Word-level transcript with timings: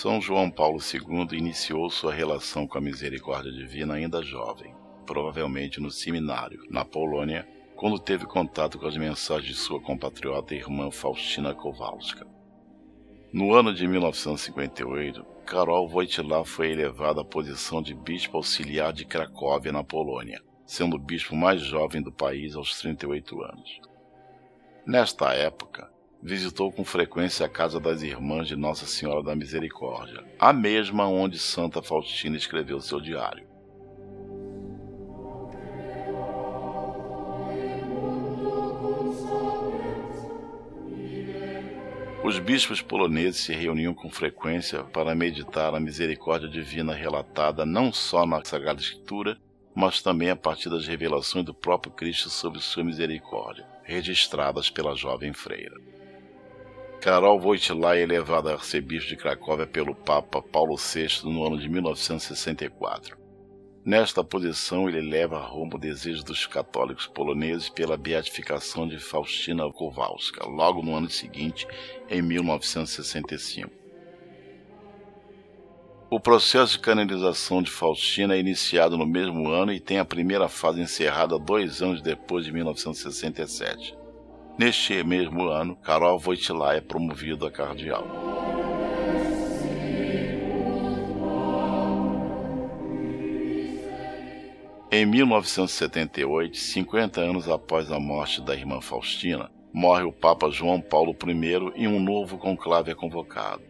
São 0.00 0.20
João 0.20 0.48
Paulo 0.48 0.78
II 0.78 1.36
iniciou 1.36 1.90
sua 1.90 2.14
relação 2.14 2.68
com 2.68 2.78
a 2.78 2.80
misericórdia 2.80 3.50
divina 3.50 3.94
ainda 3.94 4.22
jovem, 4.22 4.72
provavelmente 5.04 5.80
no 5.80 5.90
seminário, 5.90 6.62
na 6.70 6.84
Polônia, 6.84 7.48
quando 7.74 7.98
teve 7.98 8.24
contato 8.24 8.78
com 8.78 8.86
as 8.86 8.96
mensagens 8.96 9.56
de 9.56 9.60
sua 9.60 9.80
compatriota 9.80 10.54
irmã 10.54 10.88
Faustina 10.92 11.52
Kowalska. 11.52 12.24
No 13.32 13.52
ano 13.52 13.74
de 13.74 13.88
1958, 13.88 15.26
Karol 15.44 15.88
Wojtyła 15.88 16.44
foi 16.44 16.70
elevada 16.70 17.22
à 17.22 17.24
posição 17.24 17.82
de 17.82 17.92
bispo 17.92 18.36
auxiliar 18.36 18.92
de 18.92 19.04
Cracóvia, 19.04 19.72
na 19.72 19.82
Polônia, 19.82 20.40
sendo 20.64 20.94
o 20.94 21.00
bispo 21.00 21.34
mais 21.34 21.60
jovem 21.60 22.00
do 22.00 22.12
país 22.12 22.54
aos 22.54 22.78
38 22.78 23.42
anos. 23.42 23.80
Nesta 24.86 25.34
época, 25.34 25.90
visitou 26.22 26.72
com 26.72 26.84
frequência 26.84 27.46
a 27.46 27.48
casa 27.48 27.78
das 27.78 28.02
irmãs 28.02 28.48
de 28.48 28.56
Nossa 28.56 28.86
Senhora 28.86 29.22
da 29.22 29.36
Misericórdia, 29.36 30.24
a 30.38 30.52
mesma 30.52 31.06
onde 31.06 31.38
Santa 31.38 31.80
Faustina 31.80 32.36
escreveu 32.36 32.80
seu 32.80 33.00
diário. 33.00 33.46
Os 42.24 42.38
bispos 42.38 42.82
poloneses 42.82 43.40
se 43.40 43.54
reuniam 43.54 43.94
com 43.94 44.10
frequência 44.10 44.82
para 44.82 45.14
meditar 45.14 45.74
a 45.74 45.80
misericórdia 45.80 46.48
divina 46.48 46.92
relatada 46.92 47.64
não 47.64 47.90
só 47.92 48.26
na 48.26 48.44
Sagrada 48.44 48.80
Escritura, 48.80 49.38
mas 49.74 50.02
também 50.02 50.28
a 50.28 50.36
partir 50.36 50.68
das 50.68 50.86
revelações 50.86 51.44
do 51.44 51.54
próprio 51.54 51.92
Cristo 51.92 52.28
sobre 52.28 52.60
sua 52.60 52.82
misericórdia, 52.84 53.64
registradas 53.84 54.68
pela 54.68 54.94
jovem 54.94 55.32
freira. 55.32 55.80
Karol 57.00 57.38
Wojtyła 57.38 57.96
é 57.96 58.02
elevado 58.02 58.48
a 58.48 58.54
arcebispo 58.54 59.08
de 59.08 59.16
Cracóvia 59.16 59.66
pelo 59.68 59.94
Papa 59.94 60.42
Paulo 60.42 60.76
VI 60.76 61.24
no 61.24 61.46
ano 61.46 61.56
de 61.56 61.68
1964. 61.68 63.16
Nesta 63.84 64.24
posição, 64.24 64.88
ele 64.88 65.00
leva 65.00 65.38
a 65.38 65.46
Roma 65.46 65.76
o 65.76 65.78
desejo 65.78 66.24
dos 66.24 66.44
católicos 66.44 67.06
poloneses 67.06 67.68
pela 67.68 67.96
beatificação 67.96 68.86
de 68.86 68.98
Faustina 68.98 69.70
Kowalska, 69.72 70.44
logo 70.44 70.82
no 70.82 70.96
ano 70.96 71.08
seguinte, 71.08 71.66
em 72.10 72.20
1965. 72.20 73.70
O 76.10 76.18
processo 76.18 76.72
de 76.72 76.78
canonização 76.80 77.62
de 77.62 77.70
Faustina 77.70 78.34
é 78.34 78.40
iniciado 78.40 78.96
no 78.98 79.06
mesmo 79.06 79.48
ano 79.48 79.72
e 79.72 79.78
tem 79.78 79.98
a 79.98 80.04
primeira 80.04 80.48
fase 80.48 80.80
encerrada 80.80 81.38
dois 81.38 81.80
anos 81.80 82.02
depois 82.02 82.44
de 82.44 82.52
1967. 82.52 83.97
Neste 84.58 85.04
mesmo 85.04 85.46
ano, 85.46 85.76
Karol 85.76 86.18
Wojtyła 86.18 86.74
é 86.74 86.80
promovido 86.80 87.46
a 87.46 87.50
cardeal. 87.50 88.04
Em 94.90 95.06
1978, 95.06 96.56
50 96.56 97.20
anos 97.20 97.48
após 97.48 97.92
a 97.92 98.00
morte 98.00 98.40
da 98.40 98.52
irmã 98.52 98.80
Faustina, 98.80 99.48
morre 99.72 100.02
o 100.02 100.12
Papa 100.12 100.50
João 100.50 100.80
Paulo 100.80 101.16
I 101.24 101.82
e 101.84 101.86
um 101.86 102.00
novo 102.00 102.36
conclave 102.36 102.90
é 102.90 102.96
convocado. 102.96 103.62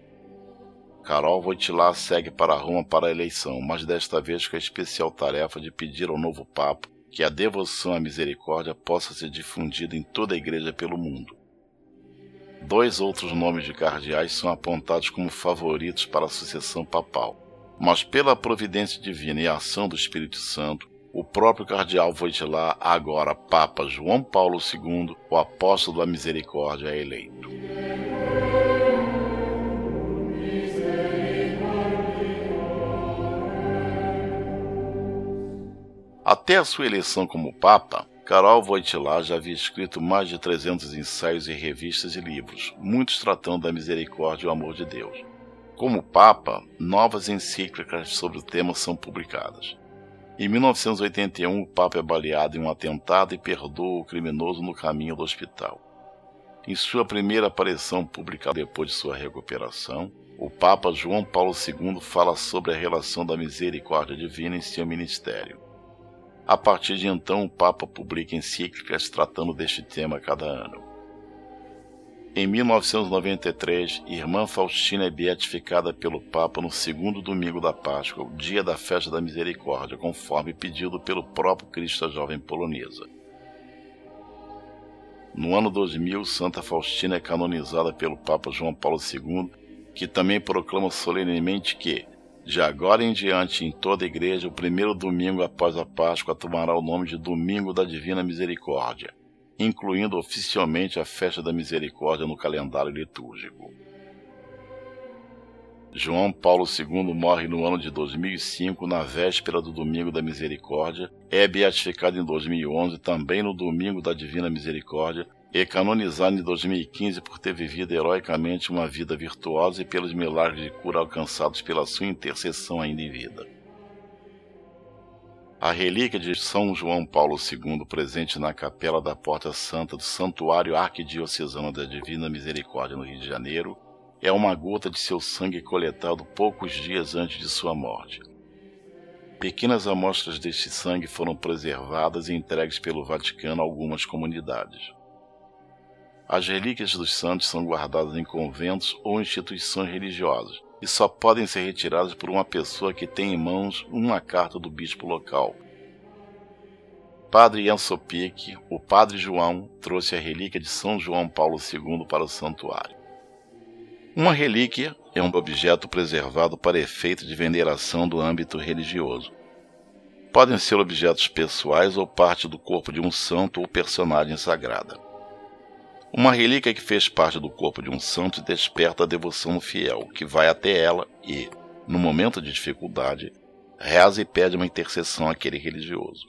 Carol 1.05 1.43
Wojtyła 1.43 1.93
segue 1.93 2.31
para 2.31 2.55
Roma 2.55 2.83
para 2.83 3.09
a 3.09 3.11
eleição, 3.11 3.61
mas 3.61 3.85
desta 3.85 4.23
vez 4.23 4.49
com 4.49 4.57
a 4.57 4.59
especial 4.59 5.11
tarefa 5.11 5.61
de 5.61 5.71
pedir 5.71 6.09
ao 6.09 6.19
novo 6.19 6.47
Papa 6.47 6.89
que 7.11 7.23
a 7.23 7.29
devoção 7.29 7.95
à 7.95 8.01
misericórdia 8.01 8.75
possa 8.75 9.15
ser 9.15 9.31
difundida 9.31 9.97
em 9.97 10.03
toda 10.03 10.35
a 10.35 10.39
Igreja 10.39 10.73
pelo 10.73 10.99
mundo. 10.99 11.37
Dois 12.63 13.01
outros 13.01 13.33
nomes 13.33 13.65
de 13.65 13.73
cardeais 13.73 14.33
são 14.33 14.51
apontados 14.51 15.11
como 15.11 15.31
favoritos 15.31 16.05
para 16.05 16.27
a 16.27 16.29
sucessão 16.29 16.85
papal, 16.85 17.37
mas 17.79 18.03
pela 18.03 18.37
providência 18.37 19.01
divina 19.01 19.41
e 19.41 19.47
a 19.47 19.57
ação 19.57 19.89
do 19.89 19.97
Espírito 19.97 20.37
Santo, 20.37 20.89
o 21.13 21.25
próprio 21.25 21.65
cardeal 21.65 22.13
Wojtyła, 22.13 22.77
agora 22.81 23.35
Papa 23.35 23.87
João 23.87 24.23
Paulo 24.23 24.59
II, 24.59 25.17
o 25.31 25.37
apóstolo 25.37 25.99
da 25.99 26.07
misericórdia, 26.07 26.89
é 26.89 27.01
eleito. 27.01 27.49
Até 36.49 36.57
a 36.57 36.65
sua 36.65 36.87
eleição 36.87 37.27
como 37.27 37.53
Papa, 37.53 38.07
Karol 38.25 38.63
Wojtyła 38.63 39.23
já 39.23 39.35
havia 39.35 39.53
escrito 39.53 40.01
mais 40.01 40.31
de 40.31 40.39
300 40.39 40.95
ensaios 40.95 41.47
em 41.47 41.53
revistas 41.53 42.17
e 42.17 42.23
livros, 42.23 42.75
muitos 42.79 43.19
tratando 43.19 43.65
da 43.65 43.71
misericórdia 43.71 44.47
e 44.47 44.49
o 44.49 44.51
amor 44.51 44.73
de 44.73 44.87
Deus. 44.87 45.23
Como 45.77 46.03
Papa, 46.03 46.65
novas 46.81 47.29
encíclicas 47.29 48.17
sobre 48.17 48.39
o 48.39 48.43
tema 48.43 48.73
são 48.73 48.97
publicadas. 48.97 49.77
Em 50.39 50.49
1981, 50.49 51.61
o 51.61 51.67
Papa 51.67 51.99
é 51.99 52.03
baleado 52.03 52.57
em 52.57 52.61
um 52.61 52.71
atentado 52.71 53.35
e 53.35 53.39
perdoa 53.39 54.01
o 54.01 54.05
criminoso 54.07 54.63
no 54.63 54.73
caminho 54.73 55.15
do 55.15 55.23
hospital. 55.23 55.79
Em 56.67 56.75
sua 56.75 57.05
primeira 57.05 57.49
aparição 57.49 58.07
pública 58.07 58.55
depois 58.55 58.89
de 58.89 58.97
sua 58.97 59.15
recuperação, 59.15 60.11
o 60.39 60.49
Papa 60.49 60.93
João 60.93 61.23
Paulo 61.23 61.53
II 61.53 62.01
fala 62.01 62.35
sobre 62.37 62.73
a 62.73 62.79
relação 62.79 63.27
da 63.27 63.37
misericórdia 63.37 64.17
divina 64.17 64.57
em 64.57 64.63
seu 64.63 64.87
ministério. 64.87 65.68
A 66.49 66.57
partir 66.57 66.97
de 66.97 67.07
então, 67.07 67.45
o 67.45 67.51
Papa 67.51 67.87
publica 67.87 68.35
encíclicas 68.35 69.11
tratando 69.11 69.53
deste 69.53 69.83
tema 69.83 70.19
cada 70.19 70.47
ano. 70.47 70.83
Em 72.35 72.47
1993, 72.47 74.03
irmã 74.07 74.47
Faustina 74.47 75.05
é 75.05 75.11
beatificada 75.11 75.93
pelo 75.93 76.23
Papa 76.23 76.63
no 76.63 76.71
segundo 76.71 77.21
domingo 77.21 77.61
da 77.61 77.75
Páscoa, 77.75 78.25
o 78.25 78.35
dia 78.35 78.63
da 78.65 78.79
festa 78.79 79.11
da 79.11 79.21
misericórdia, 79.21 79.99
conforme 79.99 80.55
pedido 80.55 80.99
pelo 80.99 81.23
próprio 81.23 81.69
Cristo 81.69 82.11
jovem 82.11 82.39
polonesa. 82.39 83.07
No 85.35 85.55
ano 85.55 85.69
2000, 85.69 86.25
Santa 86.25 86.63
Faustina 86.63 87.17
é 87.17 87.21
canonizada 87.21 87.93
pelo 87.93 88.17
Papa 88.17 88.51
João 88.51 88.73
Paulo 88.73 88.99
II, 88.99 89.51
que 89.95 90.07
também 90.07 90.41
proclama 90.41 90.91
solenemente 90.91 91.77
que, 91.77 92.07
de 92.49 92.61
agora 92.61 93.05
em 93.05 93.13
diante, 93.13 93.65
em 93.65 93.71
toda 93.71 94.05
a 94.05 94.09
igreja, 94.09 94.49
o 94.49 94.53
primeiro 94.53 94.95
domingo 94.95 95.43
após 95.43 95.77
a 95.77 95.85
Páscoa 95.85 96.35
tomará 96.35 96.77
o 96.77 96.83
nome 96.83 97.07
de 97.07 97.17
Domingo 97.17 97.73
da 97.73 97.85
Divina 97.85 98.25
Misericórdia 98.25 99.15
incluindo 99.59 100.17
oficialmente 100.17 101.01
a 101.01 101.05
Festa 101.05 101.43
da 101.43 101.53
Misericórdia 101.53 102.27
no 102.27 102.37
calendário 102.37 102.93
litúrgico. 102.93 103.73
João 105.93 106.31
Paulo 106.31 106.65
II 106.65 107.13
morre 107.15 107.49
no 107.49 107.67
ano 107.67 107.77
de 107.77 107.91
2005, 107.91 108.87
na 108.87 109.03
véspera 109.03 109.61
do 109.61 109.73
Domingo 109.73 110.13
da 110.13 110.23
Misericórdia, 110.23 111.11
é 111.29 111.49
beatificado 111.49 112.21
em 112.21 112.25
2011, 112.25 112.99
também 112.99 113.43
no 113.43 113.53
Domingo 113.53 114.01
da 114.01 114.13
Divina 114.13 114.49
Misericórdia, 114.49 115.27
e 115.53 115.65
canonizado 115.65 116.37
em 116.37 116.43
2015 116.43 117.21
por 117.23 117.39
ter 117.39 117.55
vivido 117.55 117.93
heroicamente 117.93 118.71
uma 118.71 118.87
vida 118.87 119.17
virtuosa 119.17 119.83
e 119.83 119.85
pelos 119.85 120.13
milagres 120.13 120.65
de 120.65 120.71
cura 120.71 120.99
alcançados 120.99 121.63
pela 121.63 121.87
sua 121.87 122.07
intercessão 122.07 122.81
ainda 122.81 123.01
em 123.01 123.11
vida. 123.11 123.47
A 125.61 125.73
relíquia 125.73 126.21
de 126.21 126.37
São 126.37 126.73
João 126.75 127.05
Paulo 127.05 127.37
II, 127.37 127.85
presente 127.85 128.39
na 128.39 128.55
capela 128.55 129.01
da 129.01 129.17
Porta 129.17 129.53
Santa 129.53 129.97
do 129.97 130.03
Santuário 130.03 130.77
Arquidiocesano 130.77 131.73
da 131.73 131.85
Divina 131.85 132.29
Misericórdia 132.29 132.97
no 132.97 133.03
Rio 133.03 133.19
de 133.19 133.27
Janeiro, 133.27 133.77
é 134.21 134.31
uma 134.31 134.55
gota 134.55 134.89
de 134.89 134.99
seu 134.99 135.19
sangue 135.19 135.61
coletado 135.61 136.25
poucos 136.25 136.73
dias 136.73 137.17
antes 137.17 137.39
de 137.39 137.49
sua 137.49 137.75
morte. 137.75 138.21
Pequenas 139.41 139.89
amostras 139.89 140.39
deste 140.39 140.69
sangue 140.69 141.07
foram 141.07 141.35
preservadas 141.35 142.29
e 142.29 142.35
entregues 142.35 142.79
pelo 142.79 143.05
Vaticano 143.05 143.63
a 143.63 143.65
algumas 143.65 144.05
comunidades. 144.05 144.98
As 146.29 146.47
relíquias 146.47 146.93
dos 146.93 147.15
santos 147.15 147.47
são 147.47 147.65
guardadas 147.65 148.15
em 148.15 148.23
conventos 148.23 148.95
ou 149.03 149.19
instituições 149.19 149.91
religiosas, 149.91 150.61
e 150.83 150.87
só 150.87 151.09
podem 151.09 151.47
ser 151.47 151.61
retirados 151.61 152.13
por 152.13 152.29
uma 152.29 152.45
pessoa 152.45 152.93
que 152.93 153.07
tem 153.07 153.33
em 153.33 153.37
mãos 153.39 153.87
uma 153.91 154.21
carta 154.21 154.59
do 154.59 154.69
bispo 154.69 155.07
local. 155.07 155.57
Padre 157.31 157.65
Jansopik, 157.65 158.59
o 158.69 158.79
Padre 158.79 159.17
João, 159.17 159.71
trouxe 159.81 160.17
a 160.17 160.21
relíquia 160.21 160.61
de 160.61 160.69
São 160.69 161.01
João 161.01 161.27
Paulo 161.27 161.57
II 161.57 162.05
para 162.07 162.25
o 162.25 162.29
santuário. 162.29 162.95
Uma 164.15 164.35
relíquia 164.35 164.95
é 165.15 165.23
um 165.23 165.35
objeto 165.35 165.89
preservado 165.89 166.59
para 166.59 166.79
efeito 166.79 167.27
de 167.27 167.35
veneração 167.35 168.07
do 168.07 168.21
âmbito 168.21 168.59
religioso. 168.59 169.33
Podem 170.31 170.59
ser 170.59 170.75
objetos 170.75 171.27
pessoais 171.27 171.97
ou 171.97 172.07
parte 172.07 172.47
do 172.47 172.59
corpo 172.59 172.93
de 172.93 173.01
um 173.01 173.11
santo 173.11 173.63
ou 173.63 173.67
personagem 173.67 174.37
sagrada. 174.37 175.08
Uma 176.13 176.33
relíquia 176.33 176.73
que 176.73 176.81
fez 176.81 177.09
parte 177.09 177.39
do 177.39 177.51
corpo 177.51 177.83
de 177.83 177.91
um 177.91 178.01
santo 178.01 178.41
desperta 178.43 179.05
a 179.05 179.07
devoção 179.07 179.61
fiel, 179.61 180.09
que 180.15 180.25
vai 180.25 180.49
até 180.49 180.79
ela 180.79 181.07
e, 181.23 181.51
no 181.87 181.99
momento 181.99 182.41
de 182.41 182.51
dificuldade, 182.51 183.31
reza 183.79 184.23
e 184.23 184.25
pede 184.25 184.57
uma 184.57 184.67
intercessão 184.67 185.29
àquele 185.29 185.59
religioso. 185.59 186.27